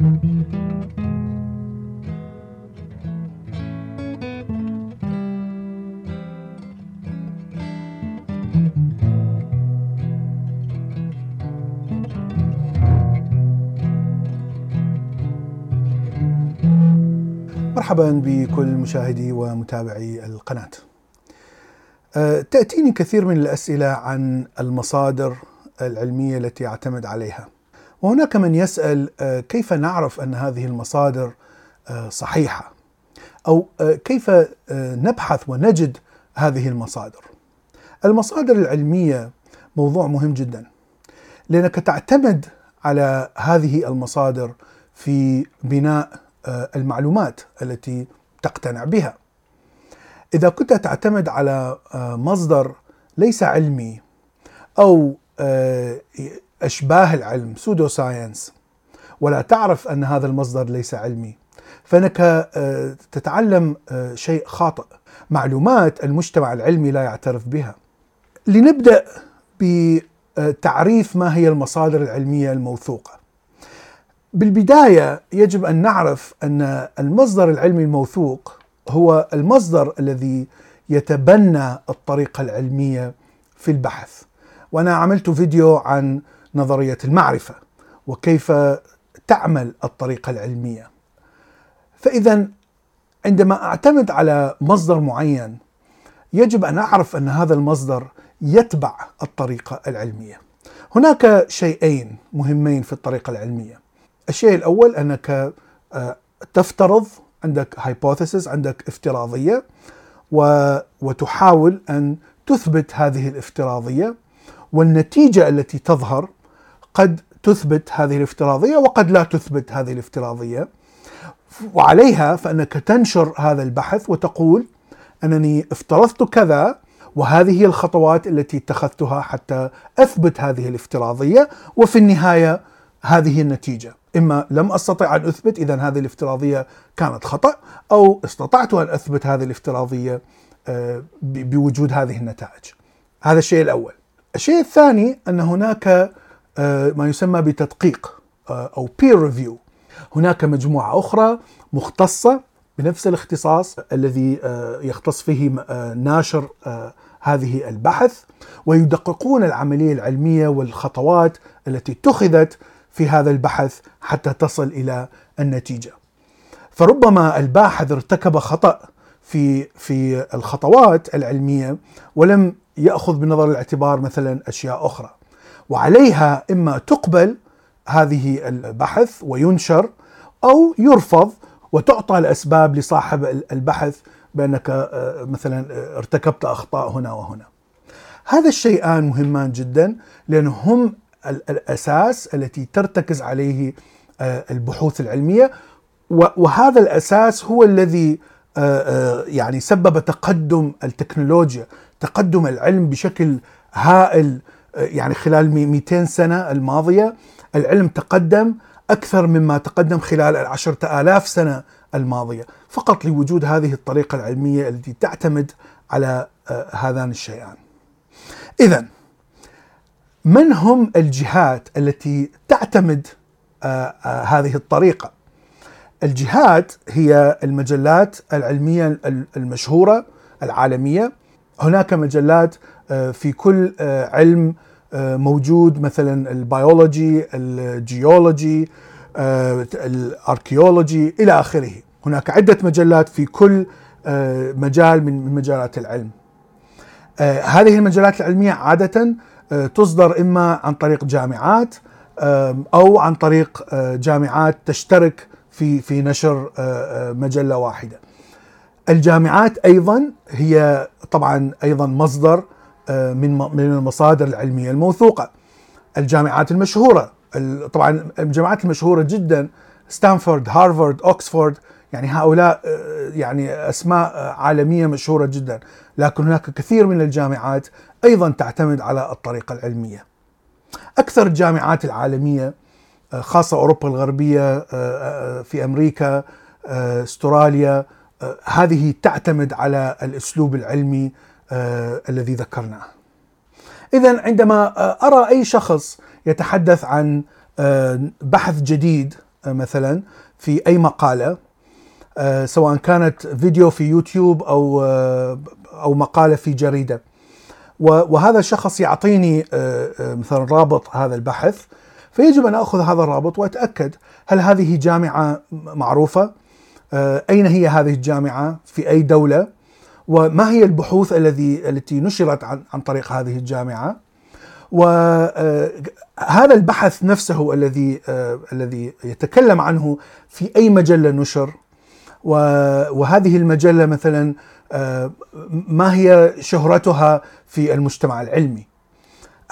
مرحبا 0.00 0.30
بكل 18.24 18.66
مشاهدي 18.66 19.32
ومتابعي 19.32 20.26
القناة. 20.26 20.70
أه، 22.16 22.40
تأتيني 22.40 22.92
كثير 22.92 23.24
من 23.24 23.36
الأسئلة 23.36 23.86
عن 23.86 24.46
المصادر 24.60 25.36
العلمية 25.80 26.38
التي 26.38 26.66
اعتمد 26.66 27.06
عليها. 27.06 27.59
وهناك 28.02 28.36
من 28.36 28.54
يسأل 28.54 29.10
أه، 29.20 29.40
كيف 29.40 29.72
نعرف 29.72 30.20
أن 30.20 30.34
هذه 30.34 30.64
المصادر 30.64 31.32
أه، 31.88 32.08
صحيحة؟ 32.08 32.72
أو 33.48 33.66
كيف 34.04 34.30
نبحث 34.70 35.48
ونجد 35.48 35.98
هذه 36.34 36.68
المصادر؟ 36.68 37.24
المصادر 38.04 38.52
العلمية 38.56 39.30
موضوع 39.76 40.06
مهم 40.06 40.34
جدا. 40.34 40.66
لأنك 41.48 41.74
تعتمد 41.74 42.46
على 42.84 43.28
هذه 43.36 43.88
المصادر 43.88 44.52
في 44.94 45.46
بناء 45.62 46.20
آه، 46.46 46.70
المعلومات 46.76 47.40
التي 47.62 48.06
تقتنع 48.42 48.84
بها. 48.84 49.14
إذا 50.34 50.48
كنت 50.48 50.72
تعتمد 50.72 51.28
على 51.28 51.78
آه، 51.94 52.16
مصدر 52.16 52.74
ليس 53.16 53.42
علمي 53.42 54.00
أو 54.78 55.16
آه، 56.62 56.66
أشباه 56.66 57.14
العلم 57.14 57.54
pseudo 57.56 57.88
science 57.88 58.52
ولا 59.20 59.42
تعرف 59.42 59.88
أن 59.88 60.04
هذا 60.04 60.26
المصدر 60.26 60.70
ليس 60.70 60.94
علمي. 60.94 61.36
فأنك 61.84 62.48
تتعلم 63.12 63.76
شيء 64.14 64.46
خاطئ. 64.46 64.84
معلومات 65.30 66.04
المجتمع 66.04 66.52
العلمي 66.52 66.90
لا 66.90 67.02
يعترف 67.02 67.48
بها. 67.48 67.74
لنبدأ 68.46 69.04
بتعريف 69.60 71.16
ما 71.16 71.36
هي 71.36 71.48
المصادر 71.48 72.02
العلمية 72.02 72.52
الموثوقة. 72.52 73.12
بالبداية 74.32 75.20
يجب 75.32 75.64
أن 75.64 75.76
نعرف 75.76 76.34
أن 76.42 76.88
المصدر 76.98 77.50
العلمي 77.50 77.84
الموثوق 77.84 78.58
هو 78.88 79.28
المصدر 79.32 79.92
الذي 79.98 80.46
يتبنى 80.88 81.72
الطريقة 81.90 82.40
العلمية 82.40 83.14
في 83.56 83.70
البحث. 83.70 84.22
وأنا 84.72 84.94
عملت 84.94 85.30
فيديو 85.30 85.76
عن 85.76 86.20
نظرية 86.54 86.98
المعرفة 87.04 87.54
وكيف 88.06 88.52
تعمل 89.26 89.74
الطريقة 89.84 90.30
العلمية. 90.30 90.90
فإذا 91.96 92.48
عندما 93.26 93.62
أعتمد 93.62 94.10
على 94.10 94.56
مصدر 94.60 95.00
معين 95.00 95.58
يجب 96.32 96.64
أن 96.64 96.78
أعرف 96.78 97.16
أن 97.16 97.28
هذا 97.28 97.54
المصدر 97.54 98.06
يتبع 98.40 98.94
الطريقة 99.22 99.80
العلمية. 99.86 100.40
هناك 100.96 101.44
شيئين 101.48 102.16
مهمين 102.32 102.82
في 102.82 102.92
الطريقة 102.92 103.30
العلمية. 103.30 103.80
الشيء 104.28 104.54
الأول 104.54 104.96
أنك 104.96 105.52
آه، 105.92 106.16
تفترض 106.54 107.06
عندك 107.44 107.74
هايبوثيسز 107.78 108.48
عندك 108.48 108.88
افتراضية 108.88 109.64
وتحاول 111.00 111.80
أن 111.90 112.16
تثبت 112.46 112.94
هذه 112.94 113.28
الافتراضية 113.28 114.14
والنتيجة 114.72 115.48
التي 115.48 115.78
تظهر 115.78 116.28
قد 116.94 117.20
تثبت 117.42 117.88
هذه 117.92 118.16
الافتراضية 118.16 118.76
وقد 118.76 119.10
لا 119.10 119.22
تثبت 119.22 119.72
هذه 119.72 119.92
الافتراضية 119.92 120.68
وعليها 121.74 122.36
فإنك 122.36 122.72
تنشر 122.72 123.34
هذا 123.36 123.62
البحث 123.62 124.10
وتقول 124.10 124.66
أنني 125.24 125.66
افترضت 125.72 126.22
كذا 126.22 126.78
وهذه 127.16 127.60
هي 127.60 127.66
الخطوات 127.66 128.26
التي 128.26 128.56
اتخذتها 128.56 129.20
حتى 129.20 129.68
أثبت 129.98 130.40
هذه 130.40 130.68
الافتراضية 130.68 131.48
وفي 131.76 131.98
النهاية 131.98 132.60
هذه 133.02 133.40
النتيجة 133.40 133.94
إما 134.16 134.46
لم 134.50 134.72
أستطع 134.72 135.16
أن 135.16 135.24
أثبت 135.24 135.58
اذا 135.58 135.74
هذه 135.74 135.98
الافتراضية 135.98 136.66
كانت 136.96 137.24
خطأ 137.24 137.54
أو 137.92 138.20
استطعت 138.24 138.74
أن 138.74 138.88
أثبت 138.88 139.26
هذه 139.26 139.44
الافتراضية 139.44 140.20
آه، 140.68 141.02
بوجود 141.22 141.92
هذه 141.92 142.16
النتائج. 142.16 142.64
هذا 143.22 143.38
الشيء 143.38 143.62
الأول. 143.62 143.92
الشيء 144.34 144.60
الثاني 144.60 145.20
أن 145.28 145.40
هناك 145.40 146.12
ما 146.96 147.06
يسمى 147.08 147.42
بتدقيق 147.42 148.20
آه، 148.50 148.70
أو 148.76 148.88
peer 149.02 149.16
review. 149.16 149.52
هناك 150.16 150.44
مجموعة 150.44 150.98
أخرى 150.98 151.38
مختصة 151.72 152.40
بنفس 152.78 153.06
الاختصاص 153.06 153.76
الذي 153.92 154.38
يختص 154.82 155.22
فيه 155.22 155.48
ناشر 155.94 156.48
هذه 157.20 157.68
البحث 157.68 158.22
ويدققون 158.66 159.44
العملية 159.44 159.92
العلمية 159.92 160.48
والخطوات 160.48 161.38
التي 161.68 161.92
اتخذت 161.92 162.58
في 162.90 163.08
هذا 163.08 163.30
البحث 163.30 163.80
حتى 164.00 164.32
تصل 164.32 164.66
إلى 164.66 165.08
النتيجة. 165.40 165.92
فربما 166.70 167.38
الباحث 167.38 167.92
ارتكب 167.92 168.38
خطأ 168.38 168.80
في 169.22 169.64
في 169.74 170.26
الخطوات 170.34 171.14
العلمية 171.14 171.76
ولم 172.16 172.54
يأخذ 172.76 173.16
بنظر 173.16 173.50
الاعتبار 173.50 174.00
مثلا 174.00 174.40
أشياء 174.46 174.86
أخرى. 174.86 175.10
وعليها 175.70 176.44
إما 176.50 176.78
تقبل 176.78 177.36
هذه 177.88 178.48
البحث 178.48 179.18
وينشر 179.22 179.90
أو 180.44 180.74
يرفض 180.78 181.32
وتعطى 181.72 182.18
الأسباب 182.18 182.76
لصاحب 182.76 183.42
البحث 183.52 183.98
بأنك 184.34 184.70
آه، 184.70 185.24
مثلا 185.24 185.66
ارتكبت 185.96 186.44
أخطاء 186.44 186.90
هنا 186.90 187.12
وهنا. 187.12 187.44
هذا 188.26 188.48
الشيئان 188.48 189.08
مهمان 189.08 189.52
جدا 189.52 189.96
لانهم 190.28 190.94
الأساس 191.26 192.34
التي 192.34 192.68
ترتكز 192.72 193.22
عليه 193.22 193.74
آه، 194.20 194.44
البحوث 194.50 195.00
العلمية 195.00 195.50
وهذا 196.10 196.80
الأساس 196.80 197.44
هو 197.44 197.62
الذي 197.62 198.18
آه، 198.56 198.60
آه، 198.60 199.24
يعني 199.28 199.60
سبب 199.60 200.04
تقدم 200.04 200.72
التكنولوجيا 200.84 201.66
تقدم 202.00 202.46
العلم 202.46 202.86
بشكل 202.90 203.38
هائل 203.72 204.40
يعني 204.74 205.14
خلال 205.14 205.50
200 205.50 206.04
سنة 206.04 206.50
الماضية 206.50 207.14
العلم 207.54 207.88
تقدم 207.88 208.54
أكثر 208.90 209.26
مما 209.26 209.58
تقدم 209.58 209.98
خلال 209.98 210.36
العشرة 210.36 211.00
آلاف 211.00 211.28
سنة 211.28 211.62
الماضية 211.94 212.46
فقط 212.68 213.04
لوجود 213.04 213.44
هذه 213.44 213.72
الطريقة 213.72 214.16
العلمية 214.16 214.68
التي 214.68 214.94
تعتمد 215.00 215.50
على 215.90 216.26
هذان 216.72 217.10
الشيئان. 217.10 217.54
اذا 218.60 218.86
من 220.24 220.52
هم 220.52 220.92
الجهات 220.96 221.68
التي 221.76 222.30
تعتمد 222.48 223.06
آه، 223.62 223.94
آه، 224.04 224.22
هذه 224.22 224.54
الطريقة؟ 224.54 225.12
الجهات 226.02 226.72
هي 226.88 227.38
المجلات 227.44 228.16
العلمية 228.32 229.00
المشهورة 229.36 230.06
العالمية 230.42 231.12
هناك 231.60 231.92
مجلات 231.92 232.54
آه، 232.54 232.60
في 233.12 233.32
كل 233.32 233.72
علم 234.12 234.54
موجود 234.94 235.80
مثلا 235.80 236.30
البيولوجي 236.30 237.24
الجيولوجي 237.34 238.68
الاركيولوجي 239.74 241.14
إلى 241.20 241.40
آخره 241.40 241.70
هناك 242.06 242.30
عدة 242.30 242.58
مجلات 242.62 243.08
في 243.08 243.24
كل 243.24 243.66
مجال 244.56 245.04
من 245.04 245.34
مجالات 245.34 245.78
العلم 245.78 246.10
هذه 247.44 247.78
المجالات 247.78 248.20
العلمية 248.20 248.52
عادة 248.52 249.16
آه، 249.52 249.66
تصدر 249.66 250.20
إما 250.20 250.60
عن 250.62 250.74
طريق 250.74 251.04
جامعات 251.04 251.74
أو 252.74 252.98
عن 252.98 253.14
طريق 253.14 253.64
آه، 253.72 253.96
جامعات 253.96 254.58
تشترك 254.66 255.28
في 255.50 255.80
في 255.80 256.02
نشر 256.02 256.50
آه، 256.58 257.12
مجلة 257.12 257.56
واحدة. 257.56 258.00
الجامعات 258.88 259.58
أيضا 259.58 260.12
هي 260.28 260.88
طبعا 261.10 261.50
أيضا 261.64 261.86
مصدر 261.86 262.44
من 262.90 263.38
من 263.38 263.60
المصادر 263.60 264.26
العلمية 264.26 264.70
الموثوقة. 264.70 265.30
الجامعات 265.98 266.50
المشهورة 266.50 267.12
طبعا 267.72 268.08
الجامعات 268.18 268.64
المشهورة 268.64 269.02
جدا 269.02 269.48
ستانفورد، 269.88 270.48
هارفارد، 270.48 271.02
أوكسفورد 271.02 271.58
يعني 271.92 272.08
هؤلاء 272.08 272.60
يعني 273.14 273.68
أسماء 273.68 274.34
عالمية 274.38 274.86
مشهورة 274.86 275.26
جدا، 275.26 275.60
لكن 275.98 276.26
هناك 276.26 276.50
كثير 276.50 276.86
من 276.86 277.00
الجامعات 277.00 277.68
أيضا 278.04 278.30
تعتمد 278.30 278.80
على 278.80 279.12
الطريقة 279.12 279.52
العلمية. 279.52 280.04
أكثر 280.98 281.26
الجامعات 281.26 281.84
العالمية 281.84 282.54
آه، 283.12 283.20
خاصة 283.20 283.56
أوروبا 283.56 283.88
الغربية 283.88 284.56
آه، 284.56 284.66
آه، 284.72 285.42
في 285.42 285.64
أمريكا 285.64 286.24
أستراليا 286.66 287.84
هذه 288.44 288.94
تعتمد 289.02 289.52
على 289.52 289.96
الأسلوب 290.02 290.54
العلمي 290.54 291.12
الذي 291.52 292.34
ذكرناه. 292.34 292.84
اذا 293.94 294.20
عندما 294.20 294.72
أرى 295.06 295.28
أي 295.28 295.44
شخص 295.44 295.98
يتحدث 296.26 296.84
عن 296.84 297.22
بحث 298.22 298.60
جديد 298.62 299.14
مثلا 299.46 300.02
في 300.38 300.62
أي 300.66 300.78
مقالة 300.78 301.36
سواء 302.44 302.76
كانت 302.76 303.26
فيديو 303.26 303.70
في 303.70 303.84
يوتيوب 303.84 304.42
أو 304.42 304.84
أو 305.72 305.94
مقالة 305.94 306.36
في 306.36 306.52
جريدة 306.52 307.02
وهذا 307.80 308.38
الشخص 308.38 308.80
يعطيني 308.80 309.44
مثلا 310.00 310.46
رابط 310.50 310.96
هذا 310.96 311.14
البحث 311.14 311.64
فيجب 312.12 312.46
أن 312.46 312.54
أخذ 312.54 312.80
هذا 312.80 313.02
الرابط 313.02 313.38
وأتأكد 313.38 313.94
هل 314.26 314.40
هذه 314.40 314.76
جامعة 314.76 315.42
معروفة؟ 315.52 316.32
أين 317.30 317.46
هي 317.46 317.68
هذه 317.68 317.90
الجامعة؟ 317.94 318.56
في 318.64 318.90
أي 318.90 319.02
دولة؟ 319.02 319.59
وما 320.10 320.50
هي 320.50 320.64
البحوث 320.64 321.12
الذي 321.12 321.68
التي 321.68 322.00
نشرت 322.00 322.44
عن 322.44 322.62
عن 322.72 322.80
طريق 322.80 323.12
هذه 323.12 323.36
الجامعة؟ 323.36 323.96
وهذا 324.72 326.54
البحث 326.54 327.04
نفسه 327.04 327.52
الذي 327.52 328.00
الذي 328.52 328.92
يتكلم 329.04 329.60
عنه 329.60 329.98
في 330.28 330.50
أي 330.56 330.70
مجلة 330.70 331.10
نشر؟ 331.10 331.52
وهذه 332.24 333.36
المجلة 333.36 333.86
مثلا 333.86 334.34
ما 335.68 335.94
هي 335.94 336.34
شهرتها 336.40 337.22
في 337.46 337.74
المجتمع 337.74 338.22
العلمي؟ 338.22 338.66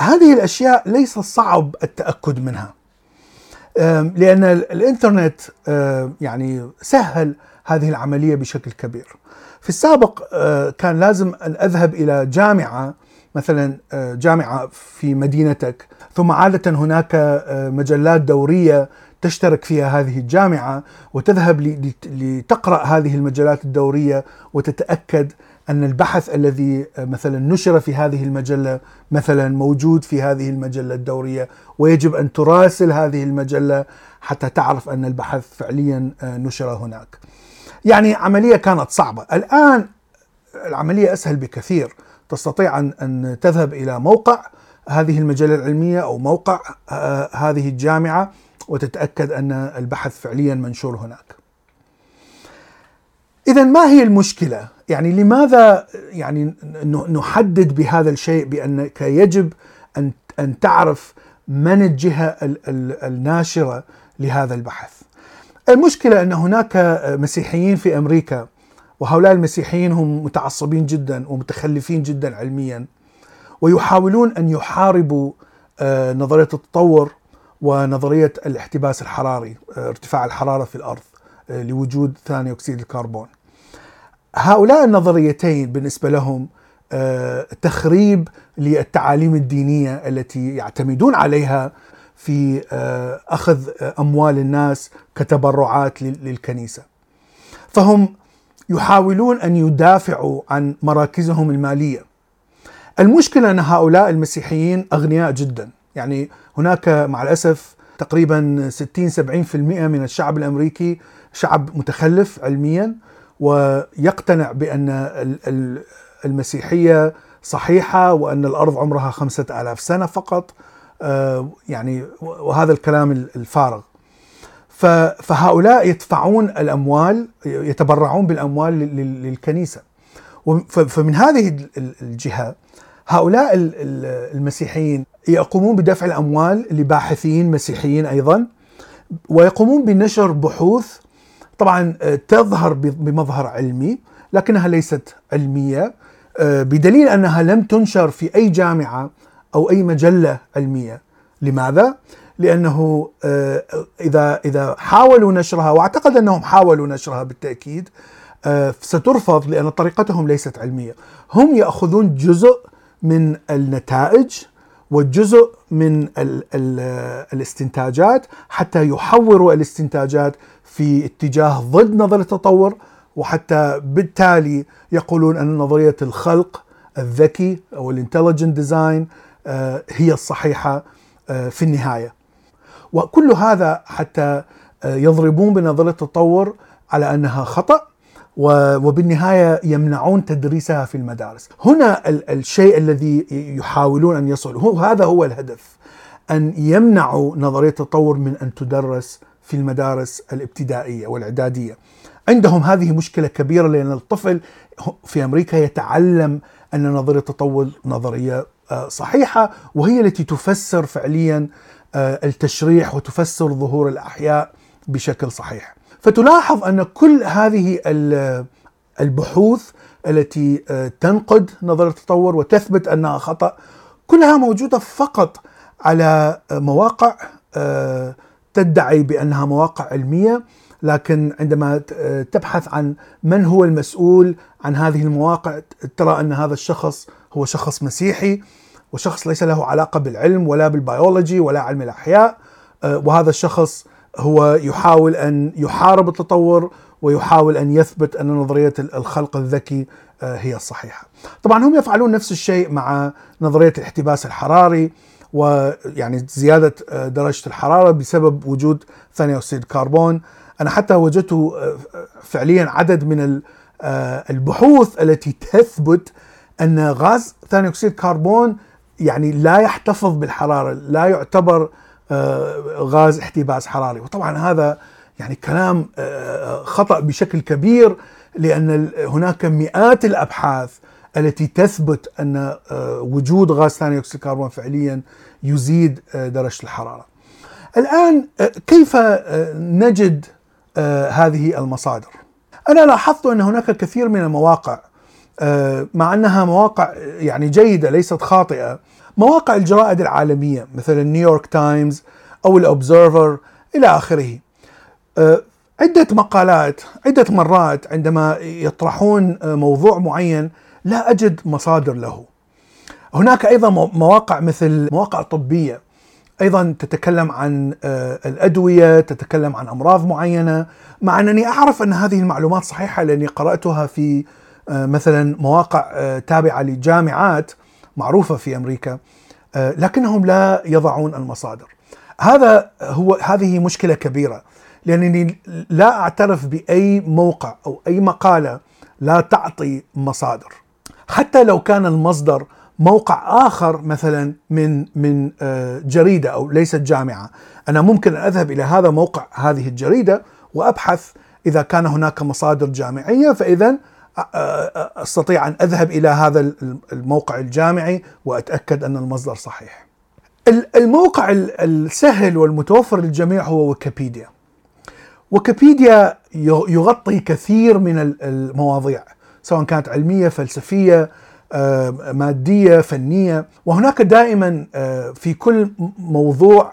هذه 0.01 0.33
الأشياء 0.35 0.89
ليس 0.89 1.19
صعب 1.19 1.77
التأكد 1.83 2.45
منها. 2.45 2.75
لأن 4.17 4.45
الإنترنت 4.45 5.41
يعني 6.21 6.71
سهل 6.83 7.35
هذه 7.65 7.89
العملية 7.89 8.35
بشكل 8.35 8.71
كبير. 8.71 9.17
في 9.69 9.75
السابق 9.75 10.23
كان 10.71 11.01
لازم 11.01 11.35
أن 11.43 11.57
أذهب 11.61 11.95
إلى 11.95 12.27
جامعة 12.27 12.95
مثلا 13.35 13.79
جامعة 13.95 14.69
في 14.73 15.15
مدينتك 15.15 15.87
ثم 16.15 16.33
عادة 16.33 16.71
هناك 16.71 17.43
مجلات 17.51 18.21
دورية 18.21 18.89
تشترك 19.23 19.65
فيها 19.65 20.01
هذه 20.01 20.19
الجامعة 20.19 20.83
وتذهب 21.15 21.85
لتقرأ 22.07 22.85
هذه 22.85 23.15
المجلات 23.15 23.65
الدورية 23.65 24.25
وتتأكد 24.53 25.33
أن 25.71 25.85
البحث 25.85 26.35
الذي 26.35 26.87
مثلا 26.99 27.39
نشر 27.39 27.81
في 27.81 27.95
هذه 27.95 28.25
المجلة 28.25 28.81
مثلا 29.11 29.49
موجود 29.49 30.05
في 30.05 30.23
هذه 30.23 30.49
المجلة 30.51 30.95
الدورية 30.95 31.49
ويجب 31.79 32.15
أن 32.15 32.33
تراسل 32.33 32.93
هذه 32.93 33.23
المجلة 33.23 33.85
حتى 34.21 34.49
تعرف 34.51 34.89
أن 34.89 35.05
البحث 35.05 35.47
فعليا 35.57 36.11
نشر 36.23 36.75
هناك. 36.75 37.19
يعني 37.85 38.15
عملية 38.15 38.57
كانت 38.57 38.91
صعبة، 38.91 39.27
الآن 39.33 39.89
العملية 40.67 41.13
أسهل 41.13 41.37
بكثير، 41.37 41.95
تستطيع 42.29 42.79
ان 42.79 43.37
تذهب 43.41 43.75
إلى 43.75 44.01
موقع 44.01 44.47
هذه 44.89 45.19
المجلة 45.19 45.55
العلمية 45.55 46.01
أو 46.01 46.19
موقع 46.19 46.61
هذه 47.33 47.69
الجامعة 47.69 48.33
وتتأكد 48.69 49.33
أن 49.33 49.53
البحث 49.53 50.21
فعليا 50.21 50.55
منشور 50.55 50.97
هناك. 50.97 51.37
اذا 53.49 53.65
ما 53.65 53.87
هي 53.87 54.03
المشكلة؟ 54.03 54.69
يعني 54.89 55.13
لماذا 55.13 55.87
يعني 56.11 56.55
نحدد 57.09 57.75
بهذا 57.75 58.11
الشيء 58.11 58.45
بأنك 58.45 59.01
يجب 59.01 59.53
ان 59.97 60.13
أن 60.39 60.59
تعرف 60.61 61.15
من 61.49 61.83
الجهة 61.83 62.37
الناشرة 63.03 63.85
لهذا 64.19 64.55
البحث؟ 64.55 65.03
المشكلة 65.69 66.23
أن 66.23 66.33
هناك 66.33 67.03
مسيحيين 67.19 67.77
في 67.77 67.99
أمريكا 67.99 68.49
وهؤلاء 69.01 69.33
المسيحيين 69.33 69.93
هم 69.93 70.25
متعصبين 70.25 70.87
جدا 70.87 71.29
ومتخلفين 71.29 72.03
جدا 72.03 72.37
علميا 72.37 72.87
ويحاولون 73.61 74.33
أن 74.39 74.49
يحاربوا 74.49 75.33
نظرية 76.13 76.49
التطور 76.55 77.13
ونظرية 77.63 78.33
الاحتباس 78.47 79.03
الحراري 79.03 79.57
ارتفاع 79.77 80.25
الحرارة 80.25 80.65
في 80.65 80.75
الأرض 80.75 81.03
لوجود 81.49 82.19
ثاني 82.27 82.51
أكسيد 82.51 82.79
الكربون. 82.79 83.27
هؤلاء 84.37 84.85
النظريتين 84.85 85.73
بالنسبة 85.73 86.09
لهم 86.11 86.49
تخريب 87.63 88.29
للتعاليم 88.59 89.35
الدينية 89.35 89.95
التي 89.95 90.57
يعتمدون 90.57 91.15
عليها 91.15 91.73
في 92.19 92.63
أخذ 93.29 93.69
أموال 93.99 94.39
الناس 94.39 94.91
كتبرعات 95.15 96.03
للكنيسة. 96.03 96.83
فهم 97.69 98.15
يحاولون 98.69 99.41
أن 99.41 99.57
يدافعوا 99.57 100.43
عن 100.51 100.75
مراكزهم 100.83 101.51
المالية. 101.51 102.05
المشكلة 103.01 103.51
أن 103.51 103.59
هؤلاء 103.59 104.11
المسيحيين 104.11 104.87
أغنياء 104.93 105.31
جدا، 105.31 105.71
يعني 105.95 106.31
هناك 106.59 106.89
مع 106.89 107.23
الأسف 107.23 107.75
تقريبا 107.99 108.69
60 108.71 109.11
70% 109.11 109.57
من 109.89 110.05
الشعب 110.05 110.39
الأمريكي 110.39 111.01
شعب 111.33 111.77
متخلف 111.77 112.45
علميا 112.45 112.95
ويقتنع 113.41 114.53
بأن 114.53 114.89
المسيحية 116.25 117.15
صحيحة 117.43 118.13
وأن 118.13 118.45
الأرض 118.45 118.79
عمرها 118.79 119.11
خمسة 119.11 119.47
آلاف 119.51 119.81
سنة 119.81 120.07
فقط 120.07 120.55
يعني 121.69 122.05
وهذا 122.21 122.73
الكلام 122.73 123.13
الفارغ. 123.13 123.81
فهؤلاء 125.23 125.89
يدفعون 125.89 126.45
الأموال 126.45 127.29
يتبرعون 127.47 128.27
بالأموال 128.27 128.79
للكنيسة. 129.23 129.81
فمن 130.69 131.15
هذه 131.15 131.57
الجهة 132.03 132.55
هؤلاء 133.09 133.51
المسيحيين 134.35 135.05
يقومون 135.29 135.77
بدفع 135.77 136.07
الأموال 136.07 136.67
لباحثين 136.71 137.51
مسيحيين 137.51 138.07
أيضا 138.07 138.47
ويقومون 139.29 139.85
بنشر 139.85 140.33
بحوث. 140.33 140.97
طبعا 141.59 141.93
تظهر 142.29 142.73
بمظهر 142.73 143.47
علمي 143.47 143.99
لكنها 144.33 144.69
ليست 144.69 145.15
علمية 145.33 145.95
بدليل 146.41 147.09
أنها 147.09 147.43
لم 147.43 147.63
تنشر 147.63 148.11
في 148.11 148.35
أي 148.35 148.49
جامعة 148.49 149.11
أو 149.55 149.71
أي 149.71 149.83
مجلة 149.83 150.39
علمية. 150.57 151.03
لماذا؟ 151.43 151.97
لأنه 152.39 153.09
إذا 154.01 154.41
إذا 154.45 154.75
حاولوا 154.79 155.33
نشرها 155.33 155.71
وأعتقد 155.71 156.17
أنهم 156.17 156.43
حاولوا 156.43 156.87
نشرها 156.87 157.23
بالتأكيد 157.23 157.89
سترفض 158.81 159.49
لأن 159.49 159.69
طريقتهم 159.69 160.29
ليست 160.29 160.59
علمية. 160.59 160.95
هم 161.35 161.55
يأخذون 161.57 162.15
جزء 162.15 162.59
من 163.03 163.37
النتائج 163.51 164.31
وجزء 164.91 165.51
من 165.71 166.03
ال 166.03 166.45
ال 166.55 166.81
الاستنتاجات 167.33 168.27
حتى 168.49 168.89
يحوروا 168.89 169.53
الاستنتاجات 169.53 170.37
في 170.65 171.05
اتجاه 171.05 171.61
ضد 171.61 171.95
نظرية 171.95 172.23
التطور 172.23 172.75
وحتى 173.17 173.81
بالتالي 173.85 174.65
يقولون 174.93 175.37
أن 175.37 175.59
نظرية 175.59 175.97
الخلق 176.03 176.63
الذكي 176.99 177.61
أو 177.77 177.91
ال 177.91 177.96
intelligent 177.96 178.57
design 178.57 179.09
هي 179.91 180.13
الصحيحة 180.13 180.85
في 181.27 181.63
النهاية. 181.63 182.15
وكل 182.93 183.33
هذا 183.33 183.83
حتى 183.87 184.43
يضربون 184.85 185.55
بنظرية 185.55 185.91
التطور 185.91 186.55
على 186.91 187.15
أنها 187.15 187.45
خطأ 187.45 187.81
وبالنهاية 188.37 189.61
يمنعون 189.65 190.25
تدريسها 190.25 190.85
في 190.85 190.95
المدارس. 190.95 191.49
هنا 191.65 192.09
الشيء 192.09 192.79
الذي 192.79 193.27
يحاولون 193.31 194.17
أن 194.17 194.29
يصلوا 194.29 194.81
هذا 194.81 195.05
هو 195.05 195.25
الهدف 195.25 195.77
أن 196.31 196.55
يمنعوا 196.57 197.37
نظرية 197.37 197.69
التطور 197.69 198.17
من 198.17 198.37
أن 198.43 198.55
تدرس 198.55 199.21
في 199.43 199.57
المدارس 199.57 200.23
الابتدائية 200.33 201.07
والإعدادية. 201.07 201.79
عندهم 202.29 202.63
هذه 202.63 202.93
مشكلة 202.93 203.27
كبيرة 203.27 203.69
لأن 203.69 203.93
الطفل 203.93 204.41
في 205.05 205.25
أمريكا 205.25 205.57
يتعلم 205.57 206.41
أن 206.75 206.93
نظرية 206.93 207.19
التطور 207.19 207.69
نظرية 207.85 208.47
صحيحة 208.89 209.51
وهي 209.75 210.01
التي 210.01 210.25
تفسر 210.25 210.87
فعليا 210.87 211.49
التشريح 211.97 212.95
وتفسر 212.95 213.53
ظهور 213.55 213.89
الأحياء 213.89 214.53
بشكل 214.89 215.33
صحيح. 215.33 215.75
فتلاحظ 216.01 216.65
أن 216.65 216.83
كل 216.83 217.23
هذه 217.25 217.79
البحوث 219.01 219.71
التي 220.07 220.57
تنقد 221.01 221.51
نظريه 221.63 221.91
التطور 221.91 222.37
وتثبت 222.37 222.89
أنها 222.89 223.19
خطأ 223.19 223.57
كلها 224.07 224.37
موجودة 224.37 224.79
فقط 224.79 225.41
على 225.81 226.41
مواقع 226.53 227.17
تدعي 228.55 229.03
بأنها 229.03 229.45
مواقع 229.47 229.85
علمية 229.85 230.43
لكن 230.83 231.33
عندما 231.41 231.79
تبحث 232.33 232.69
عن 232.75 232.95
من 233.23 233.45
هو 233.45 233.65
المسؤول 233.65 234.37
عن 234.65 234.77
هذه 234.77 235.03
المواقع 235.03 235.61
ترى 235.97 236.21
أن 236.21 236.33
هذا 236.33 236.53
الشخص 236.53 237.07
هو 237.33 237.45
شخص 237.45 237.83
مسيحي 237.83 238.41
وشخص 238.93 239.27
ليس 239.27 239.43
له 239.43 239.65
علاقة 239.65 240.01
بالعلم 240.01 240.49
ولا 240.49 240.69
بالبيولوجي 240.69 241.41
ولا 241.41 241.61
علم 241.61 241.83
الأحياء 241.83 242.37
وهذا 242.85 243.31
الشخص 243.31 243.87
هو 244.17 244.55
يحاول 244.55 245.17
أن 245.17 245.53
يحارب 245.57 246.09
التطور 246.09 246.71
ويحاول 247.03 247.57
أن 247.57 247.71
يثبت 247.71 248.17
أن 248.17 248.29
نظرية 248.29 248.75
الخلق 248.79 249.37
الذكي 249.37 249.87
هي 250.23 250.57
الصحيحة. 250.57 251.07
طبعا 251.43 251.65
هم 251.65 251.75
يفعلون 251.77 252.11
نفس 252.11 252.33
الشيء 252.33 252.71
مع 252.71 253.13
نظرية 253.41 253.73
الاحتباس 253.79 254.27
الحراري 254.27 254.93
ويعني 255.33 256.27
زيادة 256.29 256.75
درجة 257.09 257.47
الحرارة 257.47 257.91
بسبب 257.91 258.47
وجود 258.47 258.85
ثاني 259.15 259.37
اكسيد 259.37 259.63
الكربون 259.63 260.21
أنا 260.61 260.71
حتى 260.71 260.95
وجدت 260.95 261.53
فعليا 262.23 262.65
عدد 262.71 263.05
من 263.05 263.41
البحوث 264.31 265.03
التي 265.03 265.33
تثبت 265.33 266.13
أن 266.61 266.89
غاز 266.91 267.35
ثاني 267.51 267.69
اكسيد 267.69 267.91
الكربون 267.91 268.57
يعني 269.01 269.33
لا 269.33 269.59
يحتفظ 269.59 270.17
بالحرارة 270.17 270.73
لا 270.73 271.07
يعتبر 271.07 271.69
غاز 272.77 273.19
احتباس 273.19 273.67
حراري 273.67 274.01
وطبعا 274.01 274.39
هذا 274.39 274.79
يعني 275.19 275.35
كلام 275.35 275.87
خطأ 276.65 277.01
بشكل 277.01 277.41
كبير 277.41 277.97
لأن 278.35 278.91
هناك 278.99 279.45
مئات 279.45 280.05
الأبحاث 280.05 280.71
التي 281.17 281.47
تثبت 281.47 282.13
أن 282.21 282.57
آه، 282.71 283.01
وجود 283.01 283.53
غاز 283.53 283.71
ثاني 283.71 283.99
أكسيد 283.99 284.15
الكربون 284.15 284.49
فعليا 284.49 285.01
يزيد 285.43 286.01
آه، 286.15 286.29
درجة 286.29 286.63
الحرارة. 286.63 287.07
الآن 287.77 288.29
آه، 288.41 288.53
كيف 288.67 288.97
نجد 289.57 290.27
هذه 291.11 291.59
المصادر؟ 291.59 292.09
أنا 292.69 292.81
لاحظت 292.81 293.27
أن 293.27 293.41
هناك 293.41 293.71
الكثير 293.71 294.09
من 294.09 294.21
المواقع 294.21 294.81
مع 295.95 296.15
أنها 296.15 296.45
مواقع 296.45 296.93
يعني 297.19 297.49
جيدة 297.49 297.91
ليست 297.91 298.23
خاطئة. 298.23 298.79
مواقع 299.17 299.57
الجرائد 299.57 300.01
العالمية 300.01 300.67
مثل 300.75 300.97
نيويورك 301.05 301.47
تايمز 301.47 302.03
أو 302.47 302.59
الاوبزرفر 302.59 303.39
إلى 303.77 303.87
آخره. 303.87 304.39
عدة 305.81 306.07
مقالات 306.11 306.81
عدة 307.07 307.25
مرات 307.31 307.93
عندما 307.93 308.37
يطرحون 308.41 309.39
موضوع 309.45 309.99
معين 309.99 310.51
لا 310.85 311.11
أجد 311.11 311.41
مصادر 311.45 311.93
له. 311.95 312.25
هناك 313.15 313.47
أيضا 313.47 313.71
مواقع 313.93 314.41
مثل 314.41 314.89
مواقع 314.93 315.23
طبية. 315.23 315.81
أيضا 316.41 316.75
تتكلم 316.79 317.33
عن 317.33 317.75
آه، 317.85 318.19
الأدوية 318.27 319.01
تتكلم 319.01 319.57
عن 319.57 319.69
أمراض 319.69 320.07
معينة. 320.07 320.67
مع 321.03 321.21
أنني 321.21 321.47
أعرف 321.47 321.83
أن 321.83 321.93
هذه 321.93 322.21
المعلومات 322.21 322.65
صحيحة 322.65 323.03
لأني 323.03 323.27
قرأتها 323.27 323.87
في 323.87 324.19
آه، 324.21 324.25
مثلا 324.69 325.37
مواقع 325.39 325.91
آه، 325.93 326.19
تابعة 326.19 326.63
لجامعات 326.63 327.53
معروفة 327.97 328.37
في 328.37 328.57
أمريكا 328.57 328.99
لكنهم 329.57 330.27
لا 330.27 330.63
يضعون 330.67 331.15
المصادر. 331.15 331.67
هذا 332.21 332.71
هو 332.83 333.19
هذه 333.23 333.59
مشكلة 333.59 333.95
كبيرة 333.95 334.43
لأنني 334.87 335.39
لا 335.71 336.01
أعترف 336.01 336.47
بأي 336.47 337.01
موقع 337.01 337.55
أو 337.67 337.81
أي 337.87 338.01
مقالة 338.01 338.61
لا 339.01 339.21
تعطي 339.21 339.83
مصادر. 339.95 340.53
حتى 341.09 341.45
لو 341.45 341.61
كان 341.61 341.87
المصدر 341.87 342.47
موقع 342.79 343.47
آخر 343.47 343.83
مثلا 343.83 344.35
من 344.51 344.85
من 344.97 345.31
آه، 345.43 345.79
جريدة 345.79 346.31
أو 346.31 346.51
ليست 346.51 346.81
جامعة 346.81 347.31
أنا 347.69 347.81
ممكن 347.81 348.17
أن 348.17 348.23
أذهب 348.23 348.51
إلى 348.51 348.63
هذا 348.63 348.91
موقع 348.91 349.27
هذه 349.35 349.69
الجريدة 349.69 350.23
وأبحث 350.55 351.13
إذا 351.47 351.63
كان 351.63 351.87
هناك 351.87 352.23
مصادر 352.23 352.67
جامعية 352.67 353.33
فإذا 353.33 353.79
أستطيع 354.97 355.49
أن 355.49 355.57
أذهب 355.63 355.91
إلى 355.91 356.09
هذا 356.09 356.53
الموقع 356.93 357.39
الجامعي 357.39 358.03
وأتأكد 358.25 358.85
أن 358.85 358.97
المصدر 358.97 359.35
صحيح. 359.35 359.89
الموقع 360.77 361.31
السهل 361.31 362.37
والمتوفر 362.37 363.01
للجميع 363.01 363.43
هو 363.43 363.69
ويكيبيديا. 363.69 364.29
ويكيبيديا 365.31 366.19
يغطي 366.69 367.21
كثير 367.21 367.79
من 367.79 368.15
المواضيع 368.23 369.05
سواء 369.43 369.65
كانت 369.65 369.89
علمية 369.89 370.29
فلسفية 370.29 371.11
آه، 371.53 371.91
مادية 372.13 372.81
فنية. 372.81 373.47
وهناك 373.67 374.03
دائما 374.03 374.67
آه، 374.75 375.11
في 375.11 375.35
كل 375.35 375.71
موضوع 375.99 376.73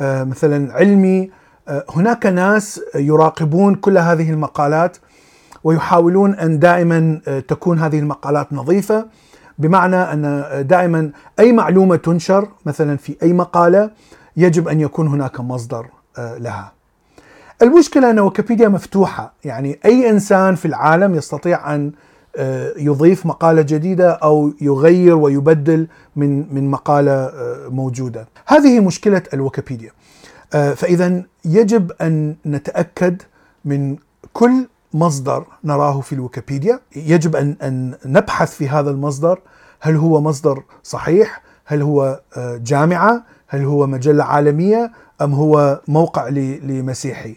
آه، 0.00 0.24
مثلا 0.24 0.74
علمي 0.74 1.30
هناك 1.90 2.26
ناس 2.26 2.80
يراقبون 2.94 3.74
كل 3.74 3.98
هذه 3.98 4.30
المقالات. 4.30 4.96
ويحاولون 5.64 6.34
أن 6.34 6.58
دائما 6.58 7.20
تكون 7.48 7.78
هذه 7.78 7.98
المقالات 7.98 8.52
نظيفة 8.52 9.06
بمعنى 9.58 9.96
أن 9.96 10.44
دائما 10.66 11.10
أي 11.38 11.52
معلومة 11.52 11.96
تنشر 11.96 12.48
مثلا 12.66 12.96
في 12.96 13.16
أي 13.22 13.32
مقالة 13.32 13.90
يجب 14.36 14.68
أن 14.68 14.80
يكون 14.80 15.08
هناك 15.08 15.40
مصدر 15.40 15.86
لها. 16.18 16.72
المشكلة 17.62 18.10
أن 18.10 18.18
ويكيبيديا 18.18 18.68
مفتوحة، 18.68 19.32
يعني 19.44 19.78
أي 19.84 20.10
إنسان 20.10 20.54
في 20.54 20.66
العالم 20.66 21.14
يستطيع 21.14 21.74
أن 21.74 21.92
آه، 22.36 22.72
يضيف 22.76 23.26
مقالة 23.26 23.62
جديدة 23.62 24.10
أو 24.10 24.52
يغير 24.60 25.16
ويبدل 25.16 25.86
من 26.16 26.54
من 26.54 26.70
مقالة 26.70 27.12
آه، 27.12 27.68
موجودة. 27.68 28.28
هذه 28.46 28.80
مشكلة 28.80 29.22
الويكيبيديا. 29.34 29.90
آه، 30.54 30.74
فاذا 30.74 31.22
يجب 31.44 31.92
أن 32.00 32.36
نتأكد 32.46 33.22
من 33.64 33.96
كل 34.32 34.66
مصدر 34.94 35.46
نراه 35.64 36.00
في 36.00 36.12
الويكيبيديا، 36.12 36.80
يجب 36.96 37.36
ان 37.36 37.56
أن 37.62 37.94
نبحث 38.04 38.54
في 38.54 38.68
هذا 38.68 38.90
المصدر 38.90 39.40
هل 39.80 39.96
هو 39.96 40.20
مصدر 40.20 40.62
صحيح؟ 40.82 41.42
هل 41.64 41.82
هو 41.82 42.20
جامعة؟ 42.38 43.24
هل 43.48 43.64
هو 43.64 43.86
مجلة 43.86 44.24
عالمية؟ 44.24 44.92
أم 45.22 45.34
هو 45.34 45.80
موقع 45.88 46.28
لمسيحي؟ 46.28 47.36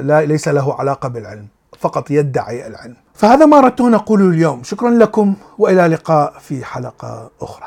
لا 0.00 0.24
ليس 0.24 0.48
له 0.48 0.74
علاقة 0.74 1.08
بالعلم. 1.08 1.46
فقط 1.78 2.10
يدعي 2.10 2.66
العلم 2.66 2.96
فهذا 3.14 3.46
ما 3.46 3.58
أردت 3.58 3.80
أن 3.80 3.94
أقوله 3.94 4.28
اليوم 4.28 4.62
شكرا 4.62 4.90
لكم 4.90 5.34
وإلى 5.58 5.86
لقاء 5.86 6.38
في 6.40 6.64
حلقة 6.64 7.30
أخرى 7.40 7.66